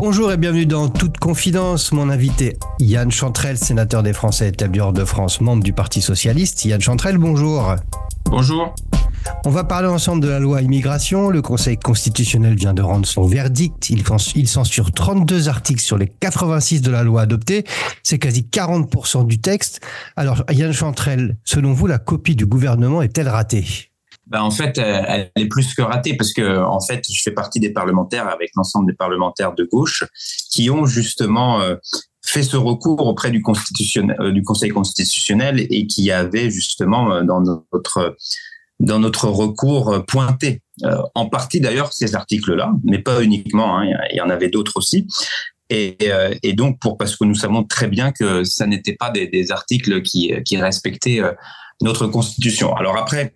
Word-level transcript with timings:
Bonjour 0.00 0.30
et 0.30 0.36
bienvenue 0.36 0.64
dans 0.64 0.88
Toute 0.88 1.18
Confidence. 1.18 1.90
Mon 1.90 2.08
invité, 2.08 2.56
Yann 2.78 3.10
Chantrel, 3.10 3.58
sénateur 3.58 4.04
des 4.04 4.12
Français 4.12 4.46
établis 4.46 4.78
hors 4.78 4.92
de 4.92 5.04
France, 5.04 5.40
membre 5.40 5.64
du 5.64 5.72
Parti 5.72 6.00
Socialiste. 6.00 6.64
Yann 6.64 6.80
Chantrel, 6.80 7.18
bonjour. 7.18 7.74
Bonjour. 8.26 8.76
On 9.44 9.50
va 9.50 9.64
parler 9.64 9.88
ensemble 9.88 10.22
de 10.22 10.28
la 10.28 10.38
loi 10.38 10.62
immigration. 10.62 11.30
Le 11.30 11.42
Conseil 11.42 11.76
constitutionnel 11.76 12.54
vient 12.54 12.74
de 12.74 12.82
rendre 12.82 13.06
son 13.06 13.26
verdict. 13.26 13.90
Il, 13.90 14.04
il 14.36 14.46
censure 14.46 14.92
32 14.92 15.48
articles 15.48 15.82
sur 15.82 15.98
les 15.98 16.06
86 16.06 16.80
de 16.80 16.92
la 16.92 17.02
loi 17.02 17.22
adoptée. 17.22 17.64
C'est 18.04 18.20
quasi 18.20 18.42
40% 18.42 19.26
du 19.26 19.40
texte. 19.40 19.80
Alors, 20.14 20.44
Yann 20.48 20.72
Chantrel, 20.72 21.38
selon 21.42 21.72
vous, 21.72 21.88
la 21.88 21.98
copie 21.98 22.36
du 22.36 22.46
gouvernement 22.46 23.02
est-elle 23.02 23.28
ratée? 23.28 23.87
Ben 24.28 24.42
en 24.42 24.50
fait, 24.50 24.76
elle 24.78 25.30
est 25.36 25.46
plus 25.46 25.74
que 25.74 25.82
ratée 25.82 26.14
parce 26.14 26.32
que 26.32 26.62
en 26.62 26.80
fait, 26.80 27.02
je 27.10 27.22
fais 27.22 27.30
partie 27.30 27.60
des 27.60 27.70
parlementaires 27.70 28.28
avec 28.28 28.50
l'ensemble 28.56 28.86
des 28.86 28.96
parlementaires 28.96 29.54
de 29.54 29.64
gauche 29.64 30.04
qui 30.50 30.70
ont 30.70 30.84
justement 30.84 31.60
euh, 31.60 31.76
fait 32.24 32.42
ce 32.42 32.56
recours 32.56 33.06
auprès 33.06 33.30
du, 33.30 33.42
euh, 33.42 34.42
Conseil 34.44 34.70
constitutionnel 34.70 35.66
et 35.70 35.86
qui 35.86 36.10
avait 36.10 36.50
justement 36.50 37.12
euh, 37.12 37.22
dans 37.22 37.40
notre 37.40 38.16
dans 38.80 39.00
notre 39.00 39.26
recours 39.26 40.04
pointé 40.06 40.62
en 41.16 41.28
partie 41.28 41.60
d'ailleurs 41.60 41.92
ces 41.92 42.14
articles-là, 42.14 42.70
mais 42.84 43.00
pas 43.00 43.24
uniquement. 43.24 43.76
Hein, 43.76 43.90
il 44.12 44.16
y 44.16 44.20
en 44.20 44.30
avait 44.30 44.50
d'autres 44.50 44.76
aussi. 44.76 45.08
Et, 45.68 45.98
donc 46.52 46.78
parce 46.96 47.16
que 47.16 47.24
nous 47.24 47.34
savons 47.34 47.64
très 47.64 47.88
bien 47.88 48.12
que 48.12 48.44
ça 48.44 48.68
n'était 48.68 48.94
pas 48.94 49.10
des, 49.10 49.50
articles 49.50 50.02
qui 50.02 50.56
respectaient 50.56 51.20
notre 51.82 52.06
constitution. 52.06 52.72
Alors 52.76 52.96
après, 52.96 53.34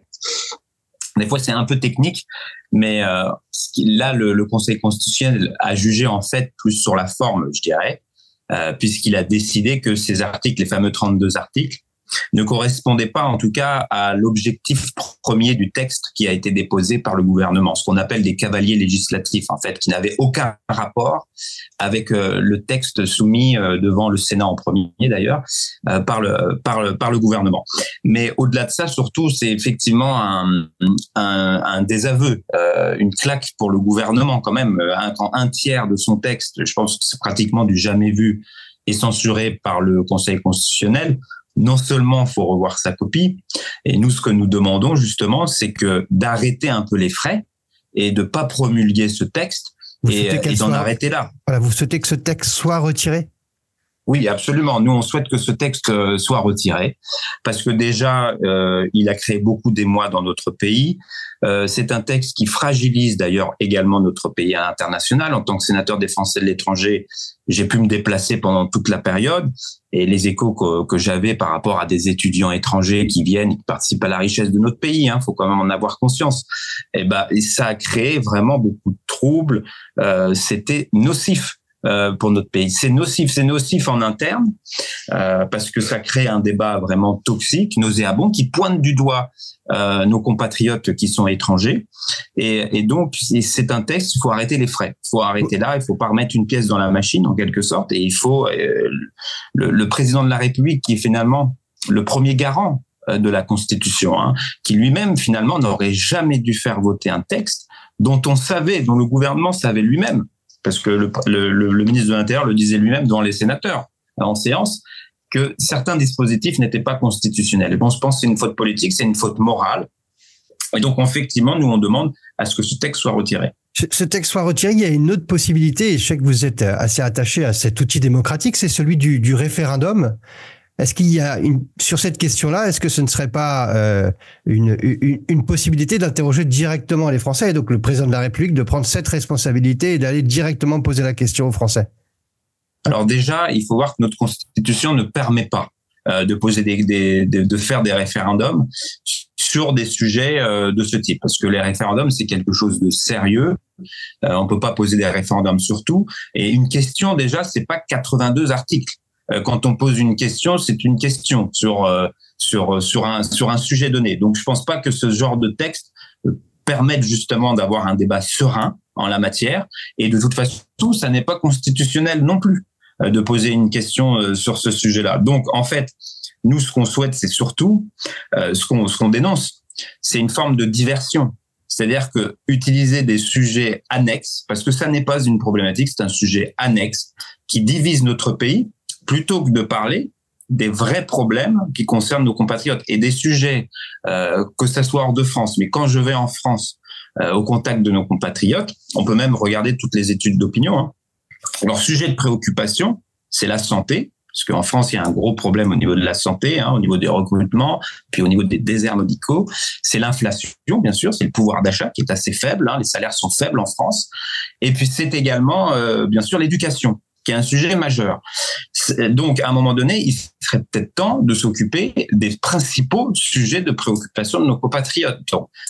des 1.17 1.27
fois, 1.27 1.39
c'est 1.39 1.53
un 1.53 1.65
peu 1.65 1.79
technique, 1.79 2.27
mais 2.73 3.03
euh, 3.03 3.29
là, 3.79 4.13
le, 4.13 4.33
le, 4.33 4.47
Conseil 4.47 4.81
constitutionnel 4.81 5.55
a 5.59 5.75
jugé 5.75 6.07
en 6.07 6.23
fait 6.23 6.53
plus 6.57 6.73
sur 6.73 6.97
la 6.97 7.07
forme, 7.07 7.51
je 7.55 7.61
dirais, 7.61 8.03
euh, 8.51 8.73
puisqu'il 8.73 9.17
a 9.17 9.25
décidé 9.25 9.81
que 9.81 9.95
ces 9.95 10.23
articles, 10.23 10.61
les 10.63 10.69
fameux 10.69 10.93
32 10.93 11.37
articles, 11.37 11.79
ne 12.33 12.43
correspondait 12.43 13.07
pas 13.07 13.25
en 13.25 13.39
tout 13.39 13.51
cas 13.51 13.87
à 13.91 14.15
l'objectif 14.15 14.89
premier 15.23 15.55
du 15.55 15.71
texte 15.71 16.07
qui 16.15 16.27
a 16.29 16.33
été 16.33 16.51
déposé 16.51 16.99
par 16.99 17.15
le 17.15 17.23
gouvernement, 17.23 17.75
ce 17.75 17.85
qu'on 17.85 17.97
appelle 17.97 18.23
des 18.23 18.37
cavaliers 18.37 18.77
législatifs 18.77 19.47
en 19.49 19.59
fait, 19.59 19.79
qui 19.79 19.91
n'avaient 19.91 20.15
aucun 20.19 20.57
rapport 20.69 21.29
avec 21.79 22.13
euh, 22.13 22.41
le 22.41 22.65
texte 22.65 23.05
soumis 23.07 23.57
euh, 23.57 23.79
devant 23.79 24.09
le 24.09 24.17
Sénat 24.17 24.47
en 24.47 24.55
premier 24.55 24.93
d'ailleurs 25.01 25.43
euh, 25.89 26.01
par 26.01 26.21
le 26.21 26.61
par 26.65 26.83
le 26.83 26.97
par 26.97 27.11
le 27.11 27.19
gouvernement. 27.19 27.65
Mais 28.05 28.33
au-delà 28.37 28.65
de 28.65 28.71
ça, 28.71 28.87
surtout, 28.87 29.31
c'est 29.31 29.51
effectivement 29.51 30.21
un, 30.21 30.69
un, 31.15 31.63
un 31.65 31.83
désaveu, 31.83 32.43
une 32.99 33.11
claque 33.15 33.49
pour 33.59 33.71
le 33.71 33.79
gouvernement 33.79 34.41
quand 34.41 34.53
même. 34.53 34.81
Un, 34.81 35.13
un 35.33 35.49
tiers 35.49 35.87
de 35.89 35.97
son 35.97 36.17
texte, 36.17 36.61
je 36.65 36.73
pense 36.73 36.99
que 36.99 37.05
c'est 37.05 37.19
pratiquement 37.21 37.65
du 37.65 37.77
jamais 37.77 38.11
vu, 38.11 38.45
est 38.87 38.93
censuré 38.93 39.61
par 39.63 39.81
le 39.81 40.03
Conseil 40.03 40.41
constitutionnel 40.41 41.19
non 41.57 41.77
seulement 41.77 42.27
faut 42.27 42.47
revoir 42.47 42.79
sa 42.79 42.93
copie, 42.93 43.43
et 43.85 43.99
nous, 43.99 44.11
ce 44.11 44.21
que 44.21 44.31
nous 44.31 44.47
demandons 44.47 44.95
justement, 44.95 45.47
c'est 45.47 45.73
que 45.73 46.07
d'arrêter 46.11 46.69
un 46.69 46.85
peu 46.89 46.97
les 46.97 47.11
frais 47.11 47.45
et 47.95 48.13
de 48.13 48.23
pas 48.23 48.45
promulguer 48.45 49.09
ce 49.09 49.25
texte 49.25 49.75
et, 50.09 50.39
d'en 50.57 50.73
arrêter 50.73 51.09
là. 51.09 51.31
Voilà, 51.47 51.61
vous 51.61 51.71
souhaitez 51.71 52.01
que 52.01 52.09
ce 52.09 52.15
texte 52.15 52.51
soit 52.51 52.79
retiré? 52.79 53.29
Oui, 54.09 54.27
absolument. 54.27 54.81
Nous, 54.81 54.91
on 54.91 55.03
souhaite 55.03 55.29
que 55.29 55.37
ce 55.37 55.53
texte 55.53 55.89
euh, 55.89 56.19
soit 56.19 56.41
retiré 56.41 56.99
parce 57.45 57.63
que 57.63 57.71
déjà, 57.71 58.33
euh, 58.43 58.89
il 58.93 59.09
a 59.09 59.15
créé 59.15 59.39
beaucoup 59.39 59.71
d'émoi 59.71 60.09
dans 60.09 60.23
notre 60.23 60.51
pays. 60.51 60.99
Euh, 61.45 61.69
c'est 61.69 61.93
un 61.93 62.01
texte 62.01 62.37
qui 62.37 62.47
fragilise 62.47 63.17
d'ailleurs 63.17 63.53
également 63.61 64.01
notre 64.01 64.29
pays 64.29 64.57
à 64.57 64.63
l'international. 64.63 65.35
En 65.35 65.43
tant 65.43 65.57
que 65.57 65.65
sénateur 65.65 65.99
des 65.99 66.09
Français 66.09 66.41
de 66.41 66.47
l'étranger, 66.47 67.07
j'ai 67.49 67.67
pu 67.67 67.79
me 67.79 67.87
déplacer 67.87 68.37
pendant 68.37 68.67
toute 68.67 68.89
la 68.89 68.99
période 68.99 69.51
et 69.93 70.07
les 70.07 70.29
échos 70.29 70.55
que, 70.55 70.99
j'avais 70.99 71.35
par 71.35 71.51
rapport 71.51 71.81
à 71.81 71.87
des 71.87 72.09
étudiants 72.09 72.51
étrangers 72.51 73.07
qui 73.07 73.25
viennent, 73.25 73.57
qui 73.57 73.65
participent 73.65 74.05
à 74.05 74.09
la 74.09 74.19
richesse 74.19 74.51
de 74.51 74.59
notre 74.59 74.79
pays, 74.79 75.09
hein, 75.09 75.21
faut 75.21 75.35
quand 75.35 75.49
même 75.49 75.61
en 75.61 75.71
avoir 75.71 75.99
conscience. 75.99 76.45
Et 76.95 77.01
eh 77.01 77.05
ben, 77.05 77.27
ça 77.41 77.67
a 77.67 77.75
créé 77.75 78.19
vraiment 78.19 78.59
beaucoup 78.59 78.93
de 78.93 78.99
troubles. 79.07 79.65
Euh, 80.01 80.35
C'était 80.35 80.89
nocif 80.93 81.59
euh, 81.87 82.13
pour 82.13 82.31
notre 82.31 82.51
pays. 82.51 82.71
C'est 82.71 82.91
nocif, 82.91 83.33
c'est 83.33 83.45
nocif 83.45 83.89
en 83.89 84.01
interne 84.03 84.47
euh, 85.13 85.47
parce 85.47 85.71
que 85.71 85.81
ça 85.81 85.99
crée 85.99 86.29
un 86.29 86.41
débat 86.41 86.79
vraiment 86.79 87.21
toxique, 87.25 87.77
nauséabond, 87.77 88.31
qui 88.31 88.51
pointe 88.51 88.81
du 88.81 88.95
doigt 88.95 89.31
euh, 89.71 90.05
nos 90.07 90.21
compatriotes 90.21 90.95
qui 90.97 91.09
sont 91.09 91.27
étrangers. 91.27 91.87
Et, 92.37 92.79
et 92.79 92.83
donc, 92.83 93.15
c'est 93.17 93.71
un 93.71 93.83
texte. 93.83 94.17
Il 94.17 94.19
faut 94.21 94.31
arrêter 94.31 94.59
les 94.59 94.67
frais. 94.67 94.97
Il 95.05 95.09
faut 95.11 95.23
arrêter 95.23 95.57
là. 95.57 95.77
Il 95.77 95.83
faut 95.83 95.95
pas 95.95 96.09
remettre 96.09 96.35
une 96.35 96.47
pièce 96.47 96.67
dans 96.67 96.79
la 96.79 96.91
machine 96.91 97.27
en 97.27 97.35
quelque 97.35 97.63
sorte. 97.63 97.93
Et 97.93 98.01
il 98.01 98.11
faut 98.11 98.49
euh, 98.49 98.91
le, 99.55 99.71
le, 99.71 99.89
président 99.89 100.25
de 100.25 100.29
la 100.29 100.37
République, 100.37 100.83
qui 100.83 100.95
est 100.95 100.97
finalement 100.97 101.57
le 101.89 102.05
premier 102.05 102.35
garant 102.35 102.83
euh, 103.09 103.19
de 103.19 103.31
la 103.31 103.43
Constitution, 103.43 104.21
hein, 104.21 104.35
qui 104.65 104.75
lui-même 104.75 105.17
finalement 105.17 105.59
n'aurait 105.59 105.95
jamais 105.95 106.39
dû 106.39 106.55
faire 106.55 106.81
voter 106.81 107.11
un 107.11 107.21
texte 107.21 107.67
dont 107.99 108.21
on 108.27 108.37
savait, 108.37 108.83
dont 108.83 108.97
le 108.97 109.07
gouvernement 109.07 109.53
savait 109.53 109.83
lui-même 109.83 110.25
parce 110.63 110.79
que 110.79 110.91
le, 110.91 111.85
ministre 111.85 112.11
de 112.11 112.15
l'Intérieur 112.15 112.47
le 112.47 112.55
disait 112.55 112.79
lui-même 112.79 113.07
devant 113.07 113.21
les 113.21 113.33
sénateurs 113.33 113.87
en 114.19 114.35
séance, 114.35 114.83
que 115.31 115.55
certains 115.59 115.97
dispositifs 115.97 116.59
n'étaient 116.59 116.81
pas 116.81 116.95
constitutionnels. 116.95 117.73
Et 117.73 117.77
bon, 117.77 117.89
je 117.89 117.99
pense 117.99 118.17
que 118.17 118.21
c'est 118.21 118.27
une 118.27 118.37
faute 118.37 118.55
politique, 118.55 118.93
c'est 118.93 119.05
une 119.05 119.15
faute 119.15 119.39
morale. 119.39 119.89
Et 120.77 120.81
donc, 120.81 120.99
effectivement, 120.99 121.59
nous, 121.59 121.67
on 121.67 121.79
demande 121.79 122.13
à 122.39 122.45
ce 122.45 122.55
que 122.55 122.63
ce 122.63 122.77
texte 122.77 123.03
soit 123.03 123.13
retiré. 123.13 123.51
Ce 123.75 124.05
texte 124.05 124.31
soit 124.31 124.43
retiré, 124.43 124.75
il 124.75 124.81
y 124.81 124.85
a 124.85 124.89
une 124.89 125.11
autre 125.11 125.27
possibilité, 125.27 125.95
et 125.95 125.99
je 125.99 126.07
sais 126.07 126.19
que 126.19 126.23
vous 126.23 126.45
êtes 126.45 126.63
assez 126.63 127.01
attaché 127.01 127.45
à 127.45 127.53
cet 127.53 127.81
outil 127.81 128.01
démocratique, 128.01 128.57
c'est 128.57 128.69
celui 128.69 128.97
du 128.97 129.35
référendum. 129.35 130.17
Est-ce 130.79 130.95
qu'il 130.95 131.09
y 131.09 131.21
a 131.21 131.39
une, 131.39 131.67
sur 131.81 131.99
cette 131.99 132.17
question-là, 132.17 132.67
est-ce 132.67 132.81
que 132.81 132.89
ce 132.89 133.03
ne 133.03 133.07
serait 133.07 133.31
pas 133.31 133.75
euh, 133.77 134.11
une, 134.47 134.77
une, 135.29 135.45
possibilité 135.45 135.99
d'interroger 135.99 136.45
directement 136.45 137.11
les 137.11 137.19
Français 137.19 137.51
et 137.51 137.53
donc 137.53 137.71
le 137.71 137.81
président 137.81 138.07
de 138.07 138.13
la 138.13 138.21
République 138.21 138.55
de 138.55 138.63
prendre 138.63 138.87
cette 138.87 139.07
responsabilité 139.07 139.95
et 139.95 139.99
d'aller 139.99 140.23
directement 140.23 140.81
poser 140.81 141.03
la 141.03 141.13
question 141.13 141.47
aux 141.47 141.53
Français? 141.53 141.89
Alors 142.85 143.05
déjà, 143.05 143.51
il 143.53 143.65
faut 143.67 143.75
voir 143.75 143.91
que 143.91 144.03
notre 144.03 144.17
constitution 144.17 144.95
ne 144.95 145.03
permet 145.03 145.47
pas 145.47 145.69
euh, 146.09 146.25
de 146.25 146.35
poser 146.35 146.63
des, 146.63 147.27
de, 147.27 147.57
faire 147.57 147.83
des 147.83 147.93
référendums 147.93 148.67
sur 149.37 149.75
des 149.75 149.85
sujets 149.85 150.41
euh, 150.41 150.73
de 150.73 150.83
ce 150.83 150.97
type, 150.97 151.21
parce 151.21 151.39
que 151.39 151.47
les 151.47 151.61
référendums 151.61 152.11
c'est 152.11 152.27
quelque 152.27 152.53
chose 152.53 152.81
de 152.81 152.91
sérieux. 152.91 153.57
On 154.23 154.47
peut 154.47 154.59
pas 154.61 154.73
poser 154.73 154.97
des 154.97 155.07
référendums 155.07 155.59
sur 155.59 155.85
tout. 155.85 156.07
Et 156.35 156.51
une 156.51 156.69
question 156.69 157.15
déjà, 157.15 157.45
c'est 157.45 157.67
pas 157.67 157.81
82 157.89 158.53
articles. 158.53 158.95
Euh, 159.33 159.41
quand 159.41 159.67
on 159.67 159.77
pose 159.77 159.99
une 159.99 160.17
question, 160.17 160.59
c'est 160.59 160.85
une 160.85 160.99
question 160.99 161.51
sur 161.53 161.85
euh, 161.85 162.09
sur 162.39 162.83
sur 162.83 163.07
un 163.07 163.23
sur 163.23 163.51
un 163.51 163.59
sujet 163.59 163.91
donné. 163.91 164.17
Donc 164.17 164.37
je 164.37 164.43
pense 164.43 164.65
pas 164.65 164.79
que 164.79 164.91
ce 164.91 165.11
genre 165.11 165.37
de 165.37 165.49
texte 165.49 165.93
euh, 166.27 166.41
permette 166.65 167.03
justement 167.03 167.55
d'avoir 167.55 167.87
un 167.87 167.95
débat 167.95 168.21
serein 168.21 168.79
en 168.95 169.07
la 169.07 169.19
matière. 169.19 169.67
Et 169.99 170.09
de 170.09 170.21
toute 170.21 170.35
façon, 170.35 170.93
ça 170.93 171.09
n'est 171.09 171.23
pas 171.23 171.39
constitutionnel 171.39 172.25
non 172.25 172.39
plus 172.39 172.67
de 173.01 173.21
poser 173.21 173.49
une 173.49 173.69
question 173.69 174.35
sur 174.35 174.59
ce 174.59 174.71
sujet-là. 174.71 175.19
Donc 175.19 175.45
en 175.57 175.65
fait, 175.65 175.89
nous 176.45 176.61
ce 176.61 176.71
qu'on 176.71 176.85
souhaite, 176.85 177.15
c'est 177.15 177.27
surtout 177.27 177.89
ce 178.33 178.65
qu'on 178.67 178.87
ce 178.87 179.11
dénonce, 179.11 179.65
c'est 180.01 180.21
une 180.21 180.29
forme 180.29 180.57
de 180.57 180.67
diversion. 180.67 181.33
C'est-à-dire 181.67 182.11
que 182.11 182.37
utiliser 182.47 183.03
des 183.03 183.19
sujets 183.19 183.83
annexes, 183.89 184.45
parce 184.47 184.63
que 184.63 184.71
ça 184.71 184.89
n'est 184.89 185.05
pas 185.05 185.25
une 185.25 185.39
problématique, 185.39 185.89
c'est 185.89 186.03
un 186.03 186.09
sujet 186.09 186.55
annexe 186.59 187.15
qui 187.49 187.63
divise 187.63 188.05
notre 188.05 188.33
pays, 188.33 188.71
plutôt 189.07 189.45
que 189.45 189.51
de 189.51 189.63
parler 189.63 190.13
des 190.49 190.69
vrais 190.69 191.07
problèmes 191.07 191.59
qui 191.75 191.87
concernent 191.87 192.25
nos 192.25 192.35
compatriotes 192.35 192.83
et 192.87 192.99
des 192.99 193.11
sujets, 193.11 193.69
euh, 194.07 194.45
que 194.59 194.67
ce 194.67 194.83
soit 194.83 195.03
hors 195.03 195.15
de 195.15 195.23
France, 195.23 195.57
mais 195.59 195.71
quand 195.71 195.87
je 195.87 195.99
vais 195.99 196.15
en 196.15 196.27
France 196.27 196.79
euh, 197.23 197.33
au 197.33 197.45
contact 197.45 197.83
de 197.83 197.91
nos 197.91 198.05
compatriotes, 198.07 198.73
on 198.95 199.05
peut 199.05 199.15
même 199.15 199.35
regarder 199.35 199.77
toutes 199.77 199.95
les 199.95 200.11
études 200.11 200.39
d'opinion. 200.39 200.79
Hein. 200.79 200.93
Leur 201.63 201.79
sujet 201.79 202.09
de 202.09 202.15
préoccupation, 202.15 203.03
c'est 203.31 203.47
la 203.47 203.59
santé, 203.59 204.13
parce 204.33 204.45
qu'en 204.45 204.63
France, 204.63 204.93
il 204.93 204.97
y 204.97 204.99
a 204.99 205.05
un 205.05 205.11
gros 205.11 205.35
problème 205.35 205.73
au 205.73 205.77
niveau 205.77 205.95
de 205.95 206.01
la 206.01 206.15
santé, 206.15 206.59
hein, 206.59 206.73
au 206.73 206.81
niveau 206.81 206.97
des 206.97 207.09
recrutements, 207.09 207.81
puis 208.11 208.23
au 208.23 208.29
niveau 208.29 208.45
des 208.45 208.59
déserts 208.59 208.97
médicaux. 208.97 209.47
C'est 209.83 209.99
l'inflation, 209.99 210.49
bien 210.83 210.93
sûr, 210.93 211.13
c'est 211.13 211.25
le 211.25 211.31
pouvoir 211.31 211.63
d'achat 211.63 211.91
qui 211.91 212.01
est 212.01 212.11
assez 212.11 212.33
faible. 212.33 212.69
Hein, 212.69 212.79
les 212.79 212.85
salaires 212.85 213.13
sont 213.13 213.29
faibles 213.29 213.61
en 213.61 213.67
France. 213.67 214.09
Et 214.63 214.73
puis 214.73 214.87
c'est 214.87 215.13
également, 215.13 215.73
euh, 215.73 216.07
bien 216.07 216.23
sûr, 216.23 216.39
l'éducation 216.39 217.01
qui 217.25 217.33
est 217.33 217.35
un 217.35 217.43
sujet 217.43 217.77
majeur. 217.77 218.21
Donc, 219.11 219.41
à 219.41 219.49
un 219.49 219.53
moment 219.53 219.75
donné, 219.75 219.99
il 219.99 220.13
serait 220.41 220.63
peut-être 220.71 220.95
temps 220.95 221.21
de 221.21 221.35
s'occuper 221.35 222.09
des 222.13 222.37
principaux 222.37 223.11
sujets 223.15 223.63
de 223.63 223.71
préoccupation 223.71 224.41
de 224.41 224.47
nos 224.47 224.59
compatriotes. 224.59 225.21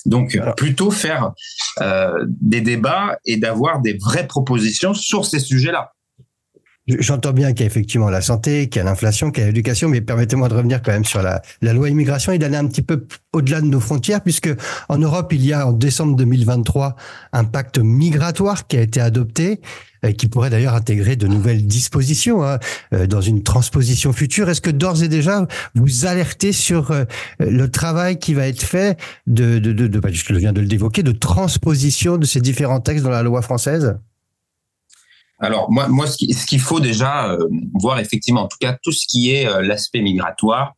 Donc, 0.06 0.38
plutôt 0.56 0.90
faire 0.90 1.32
euh, 1.80 2.24
des 2.26 2.60
débats 2.60 3.18
et 3.24 3.36
d'avoir 3.36 3.80
des 3.80 3.98
vraies 3.98 4.26
propositions 4.26 4.94
sur 4.94 5.26
ces 5.26 5.40
sujets-là. 5.40 5.92
J'entends 6.88 7.32
bien 7.32 7.52
qu'il 7.52 7.60
y 7.60 7.62
a 7.62 7.66
effectivement 7.66 8.10
la 8.10 8.20
santé, 8.20 8.68
qu'il 8.68 8.80
y 8.80 8.82
a 8.82 8.84
l'inflation, 8.84 9.30
qu'il 9.30 9.42
y 9.42 9.44
a 9.44 9.46
l'éducation, 9.46 9.88
mais 9.88 10.00
permettez-moi 10.00 10.48
de 10.48 10.54
revenir 10.54 10.82
quand 10.82 10.90
même 10.90 11.04
sur 11.04 11.22
la, 11.22 11.40
loi 11.60 11.88
immigration 11.88 12.32
et 12.32 12.38
d'aller 12.38 12.56
un 12.56 12.66
petit 12.66 12.82
peu 12.82 13.06
au-delà 13.32 13.60
de 13.60 13.66
nos 13.66 13.78
frontières, 13.78 14.20
puisque 14.20 14.50
en 14.88 14.98
Europe, 14.98 15.32
il 15.32 15.46
y 15.46 15.52
a 15.52 15.68
en 15.68 15.72
décembre 15.72 16.16
2023 16.16 16.96
un 17.32 17.44
pacte 17.44 17.78
migratoire 17.78 18.66
qui 18.66 18.78
a 18.78 18.80
été 18.80 19.00
adopté 19.00 19.60
euh, 20.04 20.10
qui 20.10 20.26
pourrait 20.26 20.50
d'ailleurs 20.50 20.74
intégrer 20.74 21.14
de 21.14 21.28
nouvelles 21.28 21.64
dispositions 21.68 22.44
hein, 22.44 22.58
euh, 22.92 23.06
dans 23.06 23.20
une 23.20 23.44
transposition 23.44 24.12
future. 24.12 24.50
Est-ce 24.50 24.60
que 24.60 24.70
d'ores 24.70 25.04
et 25.04 25.08
déjà 25.08 25.46
vous 25.76 26.06
alertez 26.06 26.50
sur 26.50 26.90
euh, 26.90 27.04
le 27.38 27.70
travail 27.70 28.18
qui 28.18 28.34
va 28.34 28.48
être 28.48 28.62
fait 28.62 28.98
de, 29.28 29.60
de, 29.60 29.72
de, 29.72 29.86
de 29.86 30.00
bah, 30.00 30.08
je 30.10 30.34
viens 30.34 30.52
de 30.52 30.60
le 30.60 30.66
dévoquer, 30.66 31.04
de 31.04 31.12
transposition 31.12 32.18
de 32.18 32.26
ces 32.26 32.40
différents 32.40 32.80
textes 32.80 33.04
dans 33.04 33.10
la 33.10 33.22
loi 33.22 33.40
française? 33.40 33.94
Alors 35.42 35.70
moi, 35.70 35.88
moi, 35.88 36.06
ce 36.06 36.46
qu'il 36.46 36.60
faut 36.60 36.80
déjà 36.80 37.36
voir 37.74 37.98
effectivement, 37.98 38.42
en 38.42 38.48
tout 38.48 38.58
cas 38.60 38.78
tout 38.82 38.92
ce 38.92 39.06
qui 39.06 39.30
est 39.30 39.44
l'aspect 39.62 40.00
migratoire, 40.00 40.74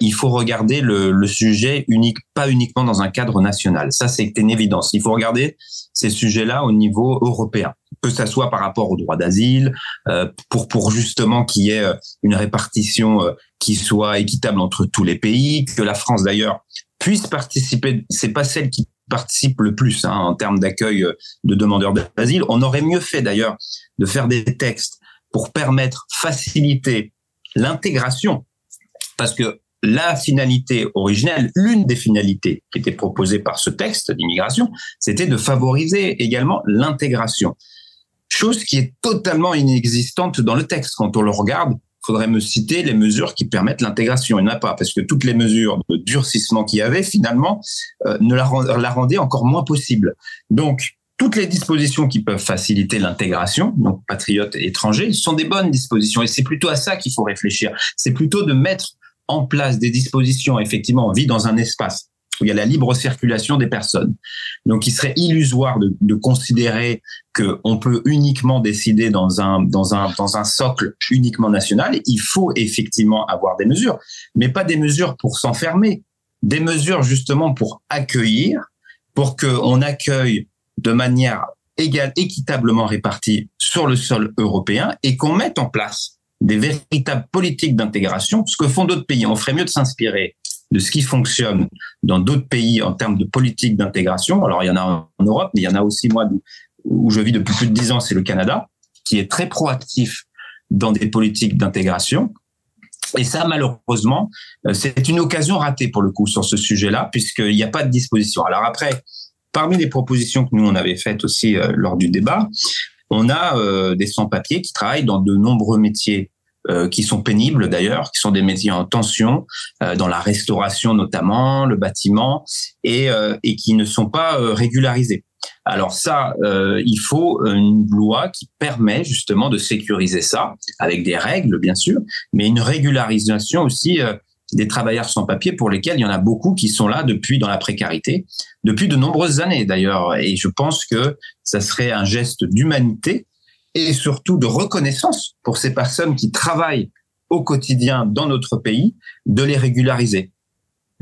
il 0.00 0.12
faut 0.12 0.28
regarder 0.28 0.80
le, 0.80 1.10
le, 1.10 1.26
sujet 1.26 1.84
unique, 1.88 2.18
pas 2.34 2.48
uniquement 2.48 2.84
dans 2.84 3.02
un 3.02 3.08
cadre 3.08 3.40
national. 3.40 3.88
Ça, 3.90 4.06
c'est 4.06 4.32
une 4.36 4.50
évidence. 4.50 4.90
Il 4.92 5.00
faut 5.00 5.12
regarder 5.12 5.56
ces 5.92 6.10
sujets-là 6.10 6.64
au 6.64 6.72
niveau 6.72 7.18
européen 7.22 7.74
que 8.04 8.10
ça 8.10 8.26
soit 8.26 8.50
par 8.50 8.60
rapport 8.60 8.90
au 8.90 8.96
droit 8.96 9.16
d'asile, 9.16 9.74
euh, 10.08 10.30
pour 10.50 10.68
pour 10.68 10.90
justement 10.90 11.44
qu'il 11.44 11.64
y 11.64 11.70
ait 11.70 11.84
euh, 11.84 11.94
une 12.22 12.34
répartition 12.34 13.22
euh, 13.22 13.32
qui 13.58 13.76
soit 13.76 14.18
équitable 14.18 14.60
entre 14.60 14.84
tous 14.84 15.04
les 15.04 15.16
pays, 15.16 15.64
que 15.64 15.82
la 15.82 15.94
France 15.94 16.22
d'ailleurs 16.22 16.60
puisse 16.98 17.26
participer. 17.26 18.04
C'est 18.10 18.32
pas 18.32 18.44
celle 18.44 18.70
qui 18.70 18.88
participe 19.08 19.60
le 19.60 19.74
plus 19.74 20.04
hein, 20.04 20.12
en 20.12 20.34
termes 20.34 20.58
d'accueil 20.58 21.04
de 21.44 21.54
demandeurs 21.54 21.94
d'asile. 22.16 22.42
On 22.48 22.62
aurait 22.62 22.82
mieux 22.82 23.00
fait 23.00 23.22
d'ailleurs 23.22 23.56
de 23.98 24.06
faire 24.06 24.28
des 24.28 24.44
textes 24.44 24.98
pour 25.32 25.52
permettre, 25.52 26.06
faciliter 26.12 27.12
l'intégration, 27.56 28.44
parce 29.16 29.34
que 29.34 29.60
la 29.82 30.16
finalité 30.16 30.86
originelle, 30.94 31.50
l'une 31.54 31.84
des 31.84 31.96
finalités 31.96 32.62
qui 32.72 32.78
était 32.78 32.92
proposée 32.92 33.38
par 33.38 33.58
ce 33.58 33.68
texte 33.68 34.12
d'immigration, 34.12 34.70
c'était 34.98 35.26
de 35.26 35.36
favoriser 35.36 36.22
également 36.22 36.62
l'intégration 36.66 37.54
chose 38.34 38.64
qui 38.64 38.76
est 38.76 38.94
totalement 39.00 39.54
inexistante 39.54 40.40
dans 40.40 40.54
le 40.54 40.66
texte. 40.66 40.94
Quand 40.96 41.16
on 41.16 41.22
le 41.22 41.30
regarde, 41.30 41.74
faudrait 42.04 42.26
me 42.26 42.40
citer 42.40 42.82
les 42.82 42.94
mesures 42.94 43.34
qui 43.34 43.46
permettent 43.46 43.80
l'intégration. 43.80 44.38
Il 44.38 44.44
n'y 44.44 44.50
en 44.50 44.54
a 44.54 44.56
pas, 44.56 44.74
parce 44.74 44.92
que 44.92 45.00
toutes 45.00 45.24
les 45.24 45.34
mesures 45.34 45.80
de 45.88 45.96
durcissement 45.96 46.64
qu'il 46.64 46.80
y 46.80 46.82
avait, 46.82 47.02
finalement, 47.02 47.60
euh, 48.06 48.18
ne 48.20 48.34
la, 48.34 48.50
la 48.78 48.90
rendaient 48.90 49.18
encore 49.18 49.46
moins 49.46 49.64
possible. 49.64 50.14
Donc, 50.50 50.96
toutes 51.16 51.36
les 51.36 51.46
dispositions 51.46 52.08
qui 52.08 52.22
peuvent 52.22 52.42
faciliter 52.42 52.98
l'intégration, 52.98 53.72
donc 53.76 54.02
patriotes 54.08 54.56
et 54.56 54.66
étrangers, 54.66 55.12
sont 55.12 55.32
des 55.32 55.44
bonnes 55.44 55.70
dispositions. 55.70 56.22
Et 56.22 56.26
c'est 56.26 56.42
plutôt 56.42 56.68
à 56.68 56.76
ça 56.76 56.96
qu'il 56.96 57.12
faut 57.12 57.22
réfléchir. 57.22 57.72
C'est 57.96 58.12
plutôt 58.12 58.42
de 58.42 58.52
mettre 58.52 58.94
en 59.28 59.46
place 59.46 59.78
des 59.78 59.90
dispositions. 59.90 60.58
Effectivement, 60.58 61.08
on 61.08 61.12
vit 61.12 61.26
dans 61.26 61.46
un 61.46 61.56
espace 61.56 62.10
où 62.40 62.44
il 62.44 62.48
y 62.48 62.50
a 62.50 62.54
la 62.54 62.64
libre 62.64 62.94
circulation 62.94 63.56
des 63.56 63.66
personnes. 63.66 64.14
Donc, 64.66 64.86
il 64.86 64.90
serait 64.90 65.12
illusoire 65.16 65.78
de, 65.78 65.96
de 66.00 66.14
considérer 66.14 67.02
qu'on 67.34 67.78
peut 67.78 68.02
uniquement 68.04 68.60
décider 68.60 69.10
dans 69.10 69.40
un, 69.40 69.62
dans, 69.62 69.94
un, 69.94 70.12
dans 70.16 70.36
un 70.36 70.44
socle 70.44 70.94
uniquement 71.10 71.50
national. 71.50 72.00
Il 72.06 72.18
faut 72.18 72.52
effectivement 72.56 73.26
avoir 73.26 73.56
des 73.56 73.66
mesures, 73.66 73.98
mais 74.34 74.48
pas 74.48 74.64
des 74.64 74.76
mesures 74.76 75.16
pour 75.16 75.38
s'enfermer, 75.38 76.02
des 76.42 76.60
mesures 76.60 77.02
justement 77.02 77.54
pour 77.54 77.82
accueillir, 77.88 78.60
pour 79.14 79.36
qu'on 79.36 79.80
accueille 79.82 80.48
de 80.78 80.92
manière 80.92 81.44
égale, 81.76 82.12
équitablement 82.16 82.86
répartie 82.86 83.48
sur 83.58 83.86
le 83.86 83.96
sol 83.96 84.32
européen 84.38 84.94
et 85.02 85.16
qu'on 85.16 85.34
mette 85.34 85.58
en 85.58 85.66
place 85.66 86.18
des 86.40 86.58
véritables 86.58 87.26
politiques 87.32 87.74
d'intégration, 87.74 88.44
ce 88.46 88.56
que 88.56 88.68
font 88.68 88.84
d'autres 88.84 89.06
pays. 89.06 89.24
On 89.26 89.36
ferait 89.36 89.54
mieux 89.54 89.64
de 89.64 89.70
s'inspirer 89.70 90.36
de 90.70 90.78
ce 90.78 90.90
qui 90.90 91.02
fonctionne 91.02 91.68
dans 92.02 92.18
d'autres 92.18 92.48
pays 92.48 92.82
en 92.82 92.92
termes 92.92 93.16
de 93.16 93.24
politique 93.24 93.76
d'intégration. 93.76 94.44
Alors, 94.44 94.62
il 94.62 94.66
y 94.66 94.70
en 94.70 94.76
a 94.76 95.08
en 95.18 95.24
Europe, 95.24 95.50
mais 95.54 95.62
il 95.62 95.64
y 95.64 95.68
en 95.68 95.74
a 95.74 95.82
aussi, 95.82 96.08
moi, 96.08 96.28
où 96.84 97.10
je 97.10 97.20
vis 97.20 97.32
depuis 97.32 97.54
plus 97.54 97.66
de 97.68 97.72
dix 97.72 97.92
ans, 97.92 98.00
c'est 98.00 98.14
le 98.14 98.22
Canada, 98.22 98.68
qui 99.04 99.18
est 99.18 99.30
très 99.30 99.48
proactif 99.48 100.24
dans 100.70 100.92
des 100.92 101.06
politiques 101.06 101.56
d'intégration. 101.56 102.32
Et 103.16 103.24
ça, 103.24 103.46
malheureusement, 103.46 104.30
euh, 104.66 104.72
c'est 104.72 105.08
une 105.08 105.20
occasion 105.20 105.58
ratée 105.58 105.88
pour 105.88 106.02
le 106.02 106.10
coup 106.10 106.26
sur 106.26 106.44
ce 106.44 106.56
sujet-là, 106.56 107.08
puisqu'il 107.12 107.54
n'y 107.54 107.62
a 107.62 107.68
pas 107.68 107.84
de 107.84 107.90
disposition. 107.90 108.44
Alors 108.44 108.64
après, 108.64 109.02
parmi 109.52 109.76
les 109.76 109.88
propositions 109.88 110.44
que 110.44 110.50
nous, 110.52 110.66
on 110.66 110.74
avait 110.74 110.96
faites 110.96 111.24
aussi 111.24 111.56
euh, 111.56 111.72
lors 111.76 111.96
du 111.96 112.08
débat, 112.08 112.48
on 113.10 113.28
a 113.28 113.56
euh, 113.56 113.94
des 113.94 114.06
sans-papiers 114.06 114.62
qui 114.62 114.72
travaillent 114.72 115.04
dans 115.04 115.20
de 115.20 115.36
nombreux 115.36 115.78
métiers 115.78 116.30
euh, 116.70 116.88
qui 116.88 117.02
sont 117.02 117.20
pénibles 117.20 117.68
d'ailleurs, 117.68 118.10
qui 118.10 118.20
sont 118.20 118.30
des 118.30 118.40
métiers 118.40 118.70
en 118.70 118.86
tension, 118.86 119.46
euh, 119.82 119.96
dans 119.96 120.08
la 120.08 120.18
restauration 120.18 120.94
notamment, 120.94 121.66
le 121.66 121.76
bâtiment, 121.76 122.42
et, 122.84 123.10
euh, 123.10 123.36
et 123.42 123.54
qui 123.56 123.74
ne 123.74 123.84
sont 123.84 124.08
pas 124.08 124.38
régularisés. 124.38 125.24
Alors 125.66 125.92
ça, 125.92 126.34
il 126.42 126.98
faut 127.06 127.44
une 127.44 127.86
loi 127.90 128.28
qui 128.30 128.48
permet 128.58 129.04
justement 129.04 129.50
de 129.50 129.58
sécuriser 129.58 130.22
ça, 130.22 130.54
avec 130.78 131.02
des 131.04 131.18
règles 131.18 131.58
bien 131.58 131.74
sûr, 131.74 132.00
mais 132.32 132.46
une 132.46 132.60
régularisation 132.60 133.62
aussi 133.62 133.98
des 134.52 134.68
travailleurs 134.68 135.08
sans 135.08 135.26
papier 135.26 135.52
pour 135.52 135.68
lesquels 135.68 135.98
il 135.98 136.02
y 136.02 136.06
en 136.06 136.10
a 136.10 136.18
beaucoup 136.18 136.54
qui 136.54 136.68
sont 136.68 136.88
là 136.88 137.02
depuis 137.02 137.38
dans 137.38 137.48
la 137.48 137.58
précarité, 137.58 138.26
depuis 138.62 138.88
de 138.88 138.96
nombreuses 138.96 139.40
années 139.40 139.66
d'ailleurs. 139.66 140.16
Et 140.16 140.36
je 140.36 140.48
pense 140.48 140.86
que 140.86 141.18
ça 141.42 141.60
serait 141.60 141.92
un 141.92 142.04
geste 142.04 142.44
d'humanité 142.44 143.26
et 143.74 143.92
surtout 143.92 144.38
de 144.38 144.46
reconnaissance 144.46 145.36
pour 145.42 145.58
ces 145.58 145.74
personnes 145.74 146.16
qui 146.16 146.30
travaillent 146.30 146.90
au 147.30 147.42
quotidien 147.42 148.06
dans 148.06 148.26
notre 148.26 148.56
pays, 148.56 148.96
de 149.26 149.42
les 149.42 149.56
régulariser. 149.56 150.32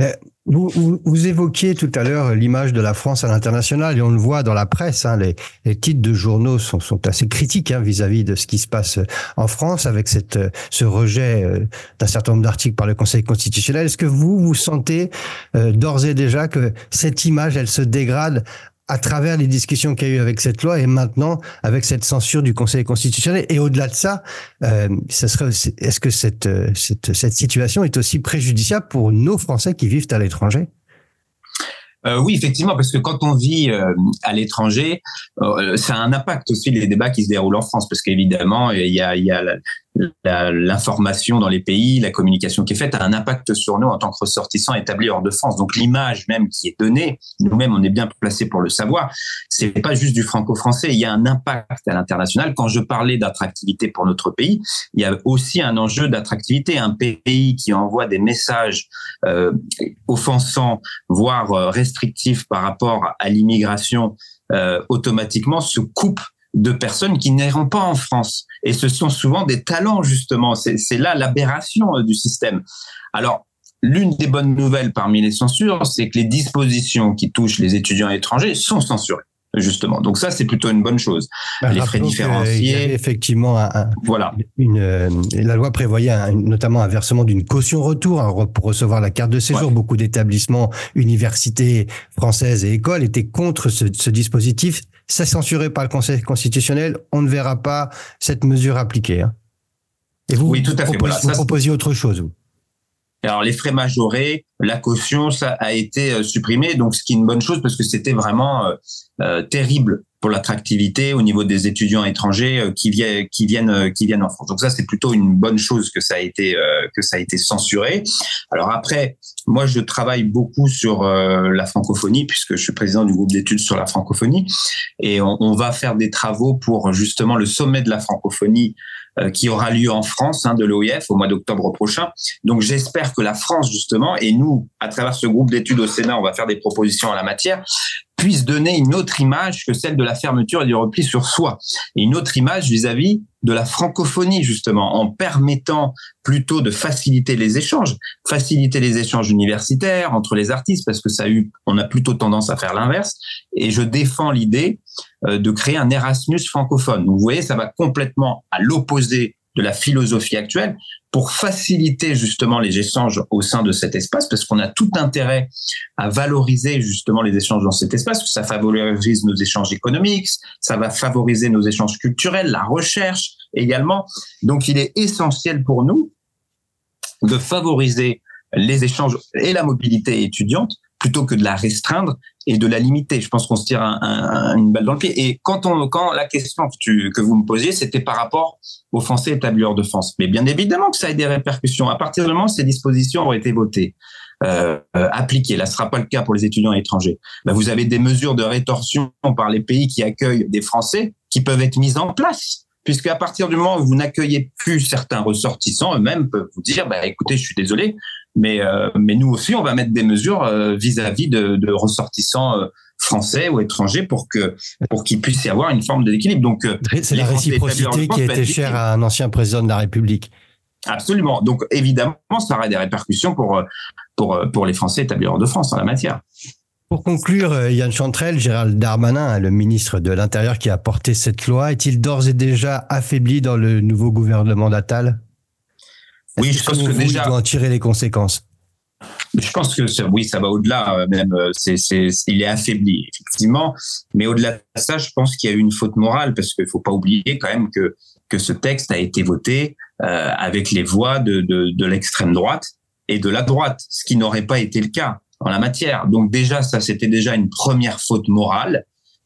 Euh, 0.00 0.10
vous, 0.46 1.26
évoquiez 1.28 1.74
tout 1.76 1.92
à 1.94 2.02
l'heure 2.02 2.34
l'image 2.34 2.72
de 2.72 2.80
la 2.80 2.94
France 2.94 3.22
à 3.22 3.28
l'international 3.28 3.96
et 3.96 4.02
on 4.02 4.10
le 4.10 4.18
voit 4.18 4.42
dans 4.42 4.54
la 4.54 4.66
presse. 4.66 5.04
Hein, 5.04 5.16
les, 5.16 5.76
titres 5.76 6.00
de 6.00 6.12
journaux 6.12 6.58
sont, 6.58 7.06
assez 7.06 7.28
critiques 7.28 7.70
hein, 7.70 7.80
vis-à-vis 7.80 8.24
de 8.24 8.34
ce 8.34 8.46
qui 8.46 8.58
se 8.58 8.66
passe 8.66 8.98
en 9.36 9.46
France 9.46 9.86
avec 9.86 10.08
cette, 10.08 10.38
ce 10.70 10.84
rejet 10.84 11.44
euh, 11.44 11.68
d'un 12.00 12.06
certain 12.06 12.32
nombre 12.32 12.42
d'articles 12.42 12.74
par 12.74 12.86
le 12.86 12.94
Conseil 12.94 13.22
constitutionnel. 13.22 13.86
Est-ce 13.86 13.98
que 13.98 14.06
vous 14.06 14.40
vous 14.40 14.54
sentez 14.54 15.10
euh, 15.54 15.70
d'ores 15.70 16.06
et 16.06 16.14
déjà 16.14 16.48
que 16.48 16.72
cette 16.90 17.24
image, 17.24 17.56
elle 17.56 17.68
se 17.68 17.82
dégrade 17.82 18.44
à 18.88 18.98
travers 18.98 19.36
les 19.36 19.46
discussions 19.46 19.94
qu'il 19.94 20.08
y 20.08 20.10
a 20.10 20.14
eu 20.14 20.18
avec 20.18 20.40
cette 20.40 20.62
loi 20.62 20.78
et 20.78 20.86
maintenant 20.86 21.40
avec 21.62 21.84
cette 21.84 22.04
censure 22.04 22.42
du 22.42 22.54
Conseil 22.54 22.84
constitutionnel. 22.84 23.46
Et 23.48 23.58
au-delà 23.58 23.88
de 23.88 23.94
ça, 23.94 24.22
euh, 24.64 24.88
serait, 25.08 25.48
est-ce 25.78 26.00
que 26.00 26.10
cette, 26.10 26.46
euh, 26.46 26.70
cette, 26.74 27.14
cette 27.14 27.32
situation 27.32 27.84
est 27.84 27.96
aussi 27.96 28.18
préjudiciable 28.18 28.88
pour 28.88 29.12
nos 29.12 29.38
Français 29.38 29.74
qui 29.74 29.88
vivent 29.88 30.08
à 30.10 30.18
l'étranger? 30.18 30.68
Euh, 32.06 32.18
oui, 32.20 32.34
effectivement, 32.34 32.74
parce 32.74 32.90
que 32.90 32.98
quand 32.98 33.22
on 33.22 33.34
vit 33.34 33.70
euh, 33.70 33.94
à 34.22 34.32
l'étranger, 34.32 35.02
euh, 35.40 35.76
ça 35.76 35.94
a 35.94 35.98
un 35.98 36.12
impact 36.12 36.50
aussi 36.50 36.70
les 36.70 36.88
débats 36.88 37.10
qui 37.10 37.24
se 37.24 37.28
déroulent 37.28 37.54
en 37.54 37.62
France, 37.62 37.88
parce 37.88 38.02
qu'évidemment, 38.02 38.72
il 38.72 38.92
y 38.92 39.00
a, 39.00 39.14
il 39.14 39.24
y 39.24 39.30
a 39.30 39.42
l'information 40.24 41.38
dans 41.38 41.48
les 41.48 41.60
pays, 41.60 42.00
la 42.00 42.10
communication 42.10 42.64
qui 42.64 42.72
est 42.72 42.76
faite 42.76 42.94
a 42.94 43.04
un 43.04 43.12
impact 43.12 43.54
sur 43.54 43.78
nous 43.78 43.88
en 43.88 43.98
tant 43.98 44.10
que 44.10 44.16
ressortissants 44.20 44.74
établis 44.74 45.10
hors 45.10 45.22
de 45.22 45.30
France. 45.30 45.56
Donc 45.56 45.76
l'image 45.76 46.26
même 46.28 46.48
qui 46.48 46.68
est 46.68 46.76
donnée, 46.78 47.18
nous-mêmes 47.40 47.74
on 47.74 47.82
est 47.82 47.90
bien 47.90 48.08
placés 48.20 48.48
pour 48.48 48.60
le 48.60 48.68
savoir, 48.68 49.12
c'est 49.48 49.68
pas 49.68 49.94
juste 49.94 50.14
du 50.14 50.22
franco-français, 50.22 50.88
il 50.90 50.98
y 50.98 51.04
a 51.04 51.12
un 51.12 51.26
impact 51.26 51.86
à 51.86 51.94
l'international. 51.94 52.54
Quand 52.54 52.68
je 52.68 52.80
parlais 52.80 53.18
d'attractivité 53.18 53.88
pour 53.88 54.06
notre 54.06 54.30
pays, 54.30 54.60
il 54.94 55.02
y 55.02 55.04
a 55.04 55.16
aussi 55.24 55.60
un 55.60 55.76
enjeu 55.76 56.08
d'attractivité. 56.08 56.78
Un 56.78 56.90
pays 56.90 57.56
qui 57.56 57.72
envoie 57.72 58.06
des 58.06 58.18
messages 58.18 58.88
euh, 59.26 59.52
offensants, 60.08 60.80
voire 61.08 61.52
euh, 61.52 61.70
restrictifs 61.70 62.46
par 62.48 62.62
rapport 62.62 63.04
à 63.18 63.28
l'immigration, 63.28 64.16
euh, 64.52 64.82
automatiquement 64.88 65.60
se 65.60 65.80
coupe 65.80 66.20
de 66.54 66.72
personnes 66.72 67.18
qui 67.18 67.30
n'iront 67.30 67.68
pas 67.68 67.80
en 67.80 67.94
France. 67.94 68.46
Et 68.62 68.72
ce 68.72 68.88
sont 68.88 69.10
souvent 69.10 69.44
des 69.44 69.64
talents, 69.64 70.02
justement. 70.02 70.54
C'est 70.54 70.98
là 70.98 71.14
l'aberration 71.14 71.96
euh, 71.96 72.02
du 72.02 72.14
système. 72.14 72.62
Alors, 73.12 73.46
l'une 73.82 74.16
des 74.16 74.26
bonnes 74.26 74.54
nouvelles 74.54 74.92
parmi 74.92 75.20
les 75.20 75.32
censures, 75.32 75.86
c'est 75.86 76.08
que 76.08 76.18
les 76.18 76.24
dispositions 76.24 77.14
qui 77.14 77.32
touchent 77.32 77.58
les 77.58 77.74
étudiants 77.74 78.10
étrangers 78.10 78.54
sont 78.54 78.80
censurées 78.80 79.24
justement. 79.54 80.00
Donc 80.00 80.18
ça, 80.18 80.30
c'est 80.30 80.44
plutôt 80.44 80.70
une 80.70 80.82
bonne 80.82 80.98
chose. 80.98 81.28
Bah, 81.60 81.72
les 81.72 81.80
frais 81.80 82.00
différenciés. 82.00 82.92
effectivement, 82.92 83.68
voilà. 84.04 84.34
Une, 84.56 84.78
euh, 84.78 85.10
la 85.32 85.56
loi 85.56 85.70
prévoyait 85.72 86.32
notamment 86.32 86.82
un 86.82 86.88
versement 86.88 87.24
d'une 87.24 87.44
caution 87.44 87.82
retour 87.82 88.20
hein, 88.20 88.46
pour 88.46 88.64
recevoir 88.64 89.00
la 89.00 89.10
carte 89.10 89.30
de 89.30 89.40
séjour. 89.40 89.70
Beaucoup 89.70 89.96
d'établissements, 89.96 90.70
universités 90.94 91.86
françaises 92.16 92.64
et 92.64 92.72
écoles 92.72 93.02
étaient 93.02 93.26
contre 93.26 93.68
ce, 93.68 93.86
ce 93.92 94.10
dispositif 94.10 94.82
c'est 95.06 95.26
censuré 95.26 95.70
par 95.70 95.84
le 95.84 95.88
Conseil 95.88 96.22
constitutionnel, 96.22 96.96
on 97.12 97.22
ne 97.22 97.28
verra 97.28 97.62
pas 97.62 97.90
cette 98.18 98.44
mesure 98.44 98.76
appliquée. 98.76 99.22
Hein. 99.22 99.34
Et 100.30 100.34
vous, 100.34 100.48
oui, 100.48 100.62
tout 100.62 100.76
à 100.78 100.86
fait. 100.86 100.96
Vous, 100.96 101.30
proposiez 101.32 101.70
autre 101.70 101.92
chose, 101.92 102.20
vous 102.20 102.32
Alors 103.22 103.42
les 103.42 103.52
frais 103.52 103.72
majorés, 103.72 104.46
la 104.60 104.78
caution, 104.78 105.30
ça 105.30 105.50
a 105.50 105.72
été 105.72 106.22
supprimé, 106.24 106.74
donc 106.74 106.94
ce 106.94 107.02
qui 107.04 107.12
est 107.12 107.16
une 107.16 107.26
bonne 107.26 107.40
chose 107.40 107.62
parce 107.62 107.76
que 107.76 107.84
c'était 107.84 108.12
vraiment 108.12 108.64
terrible 109.50 110.02
pour 110.22 110.30
l'attractivité 110.30 111.12
au 111.12 111.20
niveau 111.20 111.44
des 111.44 111.66
étudiants 111.66 112.04
étrangers 112.04 112.60
euh, 112.60 112.70
qui 112.70 112.90
viennent 112.90 113.28
qui 113.28 113.44
viennent 113.44 113.70
euh, 113.70 113.90
qui 113.90 114.06
viennent 114.06 114.22
en 114.22 114.30
France. 114.30 114.48
Donc 114.48 114.60
ça 114.60 114.70
c'est 114.70 114.86
plutôt 114.86 115.12
une 115.12 115.34
bonne 115.34 115.58
chose 115.58 115.90
que 115.90 116.00
ça 116.00 116.14
a 116.14 116.18
été 116.20 116.56
euh, 116.56 116.88
que 116.94 117.02
ça 117.02 117.16
a 117.16 117.18
été 117.18 117.36
censuré. 117.36 118.04
Alors 118.52 118.70
après 118.70 119.18
moi 119.46 119.66
je 119.66 119.80
travaille 119.80 120.22
beaucoup 120.22 120.68
sur 120.68 121.02
la 121.02 121.66
francophonie 121.66 122.26
puisque 122.26 122.54
je 122.54 122.62
suis 122.62 122.72
président 122.72 123.04
du 123.04 123.12
groupe 123.12 123.30
d'études 123.30 123.58
sur 123.58 123.76
la 123.76 123.86
francophonie 123.86 124.46
et 125.00 125.20
on, 125.20 125.56
va 125.56 125.72
faire 125.72 125.96
des 125.96 126.10
travaux 126.10 126.54
pour 126.54 126.92
justement 126.92 127.34
le 127.34 127.44
sommet 127.44 127.82
de 127.82 127.90
la 127.90 127.98
francophonie 127.98 128.76
qui 129.34 129.48
aura 129.48 129.70
lieu 129.70 129.90
en 129.90 130.02
France 130.02 130.46
hein, 130.46 130.54
de 130.54 130.64
l'OIF 130.64 131.04
au 131.10 131.16
mois 131.16 131.28
d'octobre 131.28 131.72
prochain. 131.72 132.08
Donc 132.44 132.62
j'espère 132.62 133.14
que 133.14 133.22
la 133.22 133.34
France 133.34 133.70
justement 133.70 134.16
et 134.16 134.32
nous 134.32 134.68
à 134.80 134.88
travers 134.88 135.14
ce 135.14 135.26
groupe 135.26 135.50
d'études 135.50 135.80
au 135.80 135.86
Sénat 135.86 136.18
on 136.18 136.22
va 136.22 136.32
faire 136.32 136.46
des 136.46 136.56
propositions 136.56 137.08
en 137.08 137.14
la 137.14 137.22
matière 137.22 137.64
puisse 138.22 138.44
donner 138.44 138.78
une 138.78 138.94
autre 138.94 139.20
image 139.20 139.64
que 139.66 139.72
celle 139.72 139.96
de 139.96 140.04
la 140.04 140.14
fermeture 140.14 140.62
et 140.62 140.66
du 140.66 140.76
repli 140.76 141.02
sur 141.02 141.26
soi. 141.26 141.58
Et 141.96 142.02
une 142.02 142.14
autre 142.14 142.36
image 142.36 142.68
vis-à-vis 142.68 143.20
de 143.42 143.52
la 143.52 143.64
francophonie, 143.64 144.44
justement, 144.44 144.94
en 144.94 145.10
permettant 145.10 145.92
plutôt 146.22 146.60
de 146.60 146.70
faciliter 146.70 147.34
les 147.34 147.58
échanges, 147.58 147.96
faciliter 148.28 148.78
les 148.78 148.98
échanges 148.98 149.28
universitaires 149.30 150.14
entre 150.14 150.36
les 150.36 150.52
artistes, 150.52 150.84
parce 150.86 151.00
que 151.00 151.08
ça 151.08 151.24
a 151.24 151.28
eu, 151.28 151.50
on 151.66 151.78
a 151.78 151.84
plutôt 151.84 152.14
tendance 152.14 152.48
à 152.48 152.56
faire 152.56 152.74
l'inverse. 152.74 153.18
Et 153.56 153.72
je 153.72 153.82
défends 153.82 154.30
l'idée 154.30 154.78
euh, 154.78 155.11
de 155.26 155.50
créer 155.50 155.76
un 155.76 155.90
Erasmus 155.90 156.40
francophone. 156.48 157.04
vous 157.06 157.18
voyez, 157.18 157.42
ça 157.42 157.56
va 157.56 157.72
complètement 157.76 158.44
à 158.50 158.60
l'opposé 158.60 159.36
de 159.56 159.62
la 159.62 159.72
philosophie 159.72 160.36
actuelle 160.36 160.76
pour 161.10 161.30
faciliter 161.30 162.14
justement 162.14 162.58
les 162.58 162.78
échanges 162.78 163.22
au 163.30 163.42
sein 163.42 163.62
de 163.62 163.70
cet 163.70 163.94
espace, 163.94 164.28
parce 164.28 164.44
qu'on 164.44 164.58
a 164.58 164.68
tout 164.68 164.90
intérêt 164.94 165.50
à 165.98 166.08
valoriser 166.08 166.80
justement 166.80 167.20
les 167.20 167.36
échanges 167.36 167.62
dans 167.62 167.70
cet 167.70 167.92
espace, 167.92 168.18
parce 168.20 168.30
que 168.30 168.32
ça 168.32 168.44
favorise 168.44 169.24
nos 169.24 169.34
échanges 169.34 169.72
économiques, 169.72 170.28
ça 170.60 170.76
va 170.78 170.88
favoriser 170.88 171.50
nos 171.50 171.60
échanges 171.60 171.98
culturels, 171.98 172.50
la 172.50 172.62
recherche 172.62 173.32
également. 173.54 174.06
Donc 174.42 174.68
il 174.68 174.78
est 174.78 174.92
essentiel 174.96 175.64
pour 175.64 175.84
nous 175.84 176.10
de 177.22 177.36
favoriser 177.36 178.22
les 178.54 178.84
échanges 178.84 179.18
et 179.34 179.52
la 179.52 179.64
mobilité 179.64 180.22
étudiante 180.22 180.72
plutôt 181.02 181.26
que 181.26 181.34
de 181.34 181.42
la 181.42 181.56
restreindre 181.56 182.16
et 182.46 182.58
de 182.58 182.66
la 182.68 182.78
limiter. 182.78 183.20
Je 183.20 183.28
pense 183.28 183.48
qu'on 183.48 183.56
se 183.56 183.64
tire 183.64 183.82
une 183.82 184.70
balle 184.70 184.84
dans 184.84 184.92
le 184.92 184.98
pied. 184.98 185.12
Et 185.20 185.40
quand, 185.42 185.66
on, 185.66 185.88
quand 185.88 186.12
la 186.12 186.26
question 186.28 186.62
que, 186.68 187.10
que 187.10 187.20
vous 187.20 187.34
me 187.34 187.44
posiez, 187.44 187.72
c'était 187.72 187.98
par 187.98 188.14
rapport 188.14 188.60
aux 188.92 189.00
Français 189.00 189.32
établis 189.32 189.64
de 189.76 189.82
France. 189.82 190.14
Mais 190.20 190.28
bien 190.28 190.46
évidemment 190.46 190.92
que 190.92 190.96
ça 190.96 191.08
a 191.08 191.12
des 191.12 191.26
répercussions. 191.26 191.88
À 191.88 191.96
partir 191.96 192.24
du 192.24 192.32
moment 192.32 192.44
où 192.44 192.48
ces 192.48 192.62
dispositions 192.62 193.26
ont 193.26 193.32
été 193.32 193.50
votées, 193.50 193.96
euh, 194.44 194.78
euh, 194.96 195.08
appliquées, 195.10 195.56
là 195.56 195.66
ce 195.66 195.72
sera 195.72 195.90
pas 195.90 195.98
le 195.98 196.06
cas 196.06 196.22
pour 196.22 196.34
les 196.34 196.44
étudiants 196.44 196.72
étrangers, 196.72 197.18
ben, 197.44 197.52
vous 197.52 197.68
avez 197.68 197.84
des 197.84 197.98
mesures 197.98 198.36
de 198.36 198.44
rétorsion 198.44 199.12
par 199.36 199.50
les 199.50 199.60
pays 199.60 199.88
qui 199.88 200.04
accueillent 200.04 200.48
des 200.48 200.62
Français 200.62 201.14
qui 201.30 201.40
peuvent 201.40 201.62
être 201.62 201.78
mises 201.78 201.96
en 201.96 202.12
place 202.14 202.66
puisque 202.84 203.06
à 203.06 203.14
partir 203.14 203.48
du 203.48 203.56
moment 203.56 203.78
où 203.78 203.86
vous 203.86 203.94
n'accueillez 203.94 204.50
plus 204.58 204.80
certains 204.80 205.20
ressortissants, 205.20 205.96
eux-mêmes 205.96 206.28
peuvent 206.28 206.48
vous 206.54 206.62
dire, 206.62 206.88
bah, 206.88 207.06
écoutez, 207.06 207.36
je 207.36 207.44
suis 207.44 207.54
désolé, 207.54 207.96
mais, 208.34 208.60
euh, 208.60 208.88
mais 208.98 209.14
nous 209.14 209.28
aussi, 209.28 209.54
on 209.54 209.62
va 209.62 209.74
mettre 209.74 209.92
des 209.92 210.02
mesures 210.02 210.42
euh, 210.42 210.74
vis-à-vis 210.74 211.28
de, 211.28 211.56
de, 211.56 211.72
ressortissants 211.72 212.58
euh, 212.58 212.66
français 212.98 213.48
ou 213.48 213.60
étrangers 213.60 214.04
pour 214.04 214.28
que 214.28 214.56
pour 214.88 215.04
qu'il 215.04 215.20
puisse 215.20 215.44
y 215.44 215.48
avoir 215.48 215.70
une 215.70 215.82
forme 215.82 216.04
d'équilibre. 216.04 216.40
Donc, 216.40 216.66
c'est 217.02 217.16
la 217.16 217.26
réciprocité 217.26 218.08
qui 218.08 218.20
a 218.22 218.24
été 218.24 218.44
chère 218.44 218.74
à 218.74 218.92
un 218.92 219.02
ancien 219.02 219.28
président 219.28 219.62
de 219.62 219.68
la 219.68 219.78
République. 219.78 220.30
Absolument. 220.86 221.42
Donc, 221.42 221.64
évidemment, 221.70 222.16
ça 222.40 222.56
aura 222.56 222.68
des 222.68 222.76
répercussions 222.76 223.34
pour 223.34 223.62
pour 224.16 224.40
pour 224.52 224.66
les 224.66 224.72
Français 224.72 225.02
établis 225.02 225.26
hors 225.26 225.38
de 225.38 225.46
France 225.46 225.72
en 225.72 225.76
la 225.76 225.84
matière. 225.84 226.20
Pour 226.88 227.02
conclure, 227.02 227.70
Yann 227.70 227.90
Chantrel, 227.90 228.38
Gérald 228.38 228.78
Darmanin, 228.78 229.38
le 229.38 229.50
ministre 229.50 229.98
de 229.98 230.12
l'Intérieur 230.12 230.58
qui 230.58 230.70
a 230.70 230.78
porté 230.78 231.14
cette 231.14 231.46
loi, 231.46 231.72
est-il 231.72 232.00
d'ores 232.00 232.28
et 232.28 232.34
déjà 232.34 232.86
affaibli 232.88 233.40
dans 233.40 233.56
le 233.56 233.80
nouveau 233.80 234.12
gouvernement 234.12 234.70
d'Attal? 234.70 235.18
Oui, 236.38 236.52
je 236.52 236.62
pense 236.64 236.82
que, 236.82 236.90
déjà. 236.92 237.24
Il 237.26 237.30
en 237.30 237.42
tirer 237.42 237.68
les 237.68 237.78
conséquences. 237.78 238.44
Je 239.36 239.50
pense 239.50 239.74
que 239.74 240.02
oui, 240.10 240.24
ça 240.24 240.38
va 240.38 240.48
au-delà. 240.48 240.96
Euh, 240.96 241.06
même, 241.08 241.32
euh, 241.32 241.50
c'est, 241.52 241.76
c'est, 241.76 242.08
il 242.26 242.42
est 242.42 242.46
affaibli 242.46 243.08
effectivement. 243.12 243.74
Mais 244.14 244.26
au-delà 244.26 244.52
de 244.52 244.60
ça, 244.76 244.98
je 244.98 245.10
pense 245.14 245.36
qu'il 245.36 245.50
y 245.50 245.52
a 245.52 245.56
eu 245.56 245.58
une 245.58 245.72
faute 245.72 245.96
morale 245.96 246.34
parce 246.34 246.54
qu'il 246.54 246.68
faut 246.68 246.80
pas 246.80 246.92
oublier 246.92 247.38
quand 247.38 247.48
même 247.48 247.68
que 247.74 247.96
que 248.28 248.38
ce 248.38 248.52
texte 248.54 248.90
a 248.90 248.96
été 248.96 249.22
voté 249.22 249.76
euh, 250.02 250.30
avec 250.38 250.70
les 250.70 250.82
voix 250.82 251.18
de, 251.18 251.42
de, 251.42 251.70
de 251.76 251.86
l'extrême 251.86 252.32
droite 252.32 252.64
et 253.08 253.18
de 253.18 253.28
la 253.28 253.42
droite, 253.42 253.80
ce 253.90 254.04
qui 254.04 254.16
n'aurait 254.16 254.46
pas 254.46 254.58
été 254.58 254.80
le 254.80 254.88
cas 254.88 255.18
en 255.40 255.50
la 255.50 255.58
matière. 255.58 256.06
Donc 256.06 256.30
déjà, 256.30 256.62
ça 256.62 256.80
c'était 256.80 257.08
déjà 257.08 257.34
une 257.34 257.50
première 257.50 258.00
faute 258.00 258.28
morale. 258.28 258.84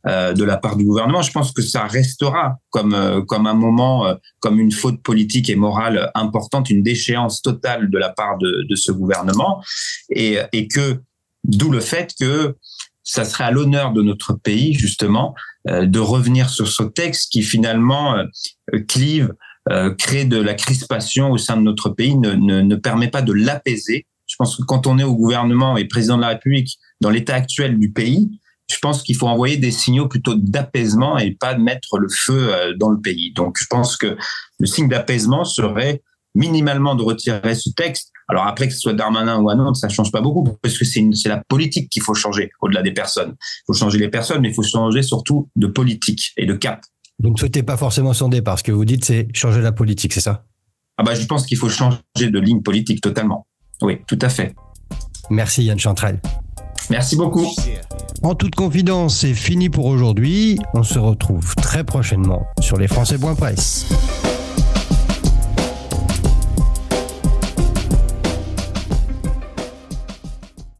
Euh, 0.08 0.34
de 0.34 0.44
la 0.44 0.56
part 0.56 0.76
du 0.76 0.84
gouvernement. 0.84 1.20
Je 1.20 1.32
pense 1.32 1.50
que 1.50 1.62
ça 1.62 1.84
restera 1.84 2.60
comme 2.70 2.94
euh, 2.94 3.22
comme 3.22 3.48
un 3.48 3.54
moment, 3.54 4.06
euh, 4.06 4.14
comme 4.38 4.60
une 4.60 4.70
faute 4.70 5.02
politique 5.02 5.50
et 5.50 5.56
morale 5.56 6.12
importante, 6.14 6.70
une 6.70 6.84
déchéance 6.84 7.42
totale 7.42 7.90
de 7.90 7.98
la 7.98 8.10
part 8.10 8.38
de, 8.38 8.76
ce 8.76 8.92
gouvernement, 8.92 9.64
et, 10.10 10.38
et 10.52 10.68
que 10.68 11.00
d'où 11.42 11.72
le 11.72 11.80
fait 11.80 12.14
que 12.20 12.54
ça 13.02 13.24
serait 13.24 13.44
à 13.44 13.50
l'honneur 13.50 13.92
de 13.92 14.02
notre 14.02 14.34
pays 14.34 14.74
justement 14.74 15.34
de 15.64 15.98
revenir 15.98 16.50
sur 16.50 16.68
ce 16.68 16.84
texte 16.84 17.32
qui 17.32 17.42
finalement 17.42 18.16
clive, 18.88 19.34
crée 19.98 20.24
de 20.24 20.40
la 20.40 20.54
crispation 20.54 21.32
au 21.32 21.38
sein 21.38 21.56
de 21.56 21.62
notre 21.62 21.88
pays, 21.88 22.16
ne, 22.16 22.32
ne, 22.32 22.60
ne 22.60 22.76
permet 22.76 23.08
pas 23.08 23.22
de 23.22 23.32
l'apaiser. 23.32 24.06
Je 24.26 24.36
pense 24.36 24.56
que 24.56 24.62
quand 24.62 24.86
on 24.86 24.98
est 24.98 25.04
au 25.04 25.16
gouvernement 25.16 25.76
et 25.76 25.84
président 25.86 26.16
de 26.16 26.22
la 26.22 26.28
République 26.28 26.78
dans 27.00 27.10
l'état 27.10 27.34
actuel 27.34 27.78
du 27.78 27.90
pays, 27.90 28.30
je 28.70 28.78
pense 28.78 29.02
qu'il 29.02 29.16
faut 29.16 29.28
envoyer 29.28 29.56
des 29.56 29.70
signaux 29.70 30.08
plutôt 30.08 30.34
d'apaisement 30.34 31.18
et 31.18 31.32
pas 31.32 31.54
de 31.54 31.62
mettre 31.62 31.98
le 31.98 32.08
feu 32.08 32.52
euh, 32.52 32.74
dans 32.76 32.90
le 32.90 33.00
pays. 33.00 33.32
Donc, 33.32 33.58
je 33.60 33.66
pense 33.68 33.96
que 33.96 34.16
le 34.58 34.66
signe 34.66 34.88
d'apaisement 34.88 35.44
serait 35.44 36.02
minimalement 36.34 36.94
de 36.94 37.02
retirer 37.02 37.54
ce 37.54 37.70
texte. 37.70 38.12
Alors 38.28 38.46
après, 38.46 38.66
que 38.66 38.74
ce 38.74 38.80
soit 38.80 38.92
Darmanin 38.92 39.40
ou 39.40 39.48
un 39.50 39.58
autre, 39.60 39.76
ça 39.76 39.88
change 39.88 40.10
pas 40.10 40.20
beaucoup 40.20 40.44
parce 40.60 40.76
que 40.76 40.84
c'est 40.84 41.28
la 41.28 41.42
politique 41.48 41.88
qu'il 41.88 42.02
faut 42.02 42.14
changer 42.14 42.50
au-delà 42.60 42.82
des 42.82 42.92
personnes. 42.92 43.36
Il 43.38 43.62
faut 43.68 43.72
changer 43.72 43.98
les 43.98 44.08
personnes, 44.08 44.42
mais 44.42 44.48
il 44.48 44.54
faut 44.54 44.62
changer 44.62 45.02
surtout 45.02 45.48
de 45.54 45.68
politique 45.68 46.32
et 46.36 46.44
de 46.44 46.54
cap. 46.54 46.84
Vous 47.22 47.30
ne 47.30 47.36
souhaitez 47.36 47.62
pas 47.62 47.76
forcément 47.76 48.12
son 48.12 48.28
départ. 48.28 48.58
Ce 48.58 48.64
que 48.64 48.72
vous 48.72 48.84
dites, 48.84 49.04
c'est 49.04 49.28
changer 49.32 49.60
la 49.62 49.72
politique, 49.72 50.12
c'est 50.12 50.20
ça? 50.20 50.44
Ah 50.98 51.02
bah, 51.02 51.14
je 51.14 51.24
pense 51.26 51.46
qu'il 51.46 51.56
faut 51.56 51.68
changer 51.68 52.00
de 52.18 52.38
ligne 52.38 52.62
politique 52.62 53.00
totalement. 53.00 53.46
Oui, 53.80 53.98
tout 54.06 54.18
à 54.20 54.28
fait. 54.28 54.54
Merci 55.30 55.64
Yann 55.64 55.78
Chantrel. 55.78 56.20
Merci 56.90 57.16
beaucoup. 57.16 57.46
En 58.22 58.34
toute 58.34 58.54
confidence, 58.54 59.18
c'est 59.18 59.34
fini 59.34 59.68
pour 59.68 59.86
aujourd'hui. 59.86 60.58
On 60.74 60.82
se 60.82 60.98
retrouve 60.98 61.54
très 61.56 61.84
prochainement 61.84 62.46
sur 62.60 62.76
lesfrançais.press. 62.76 63.86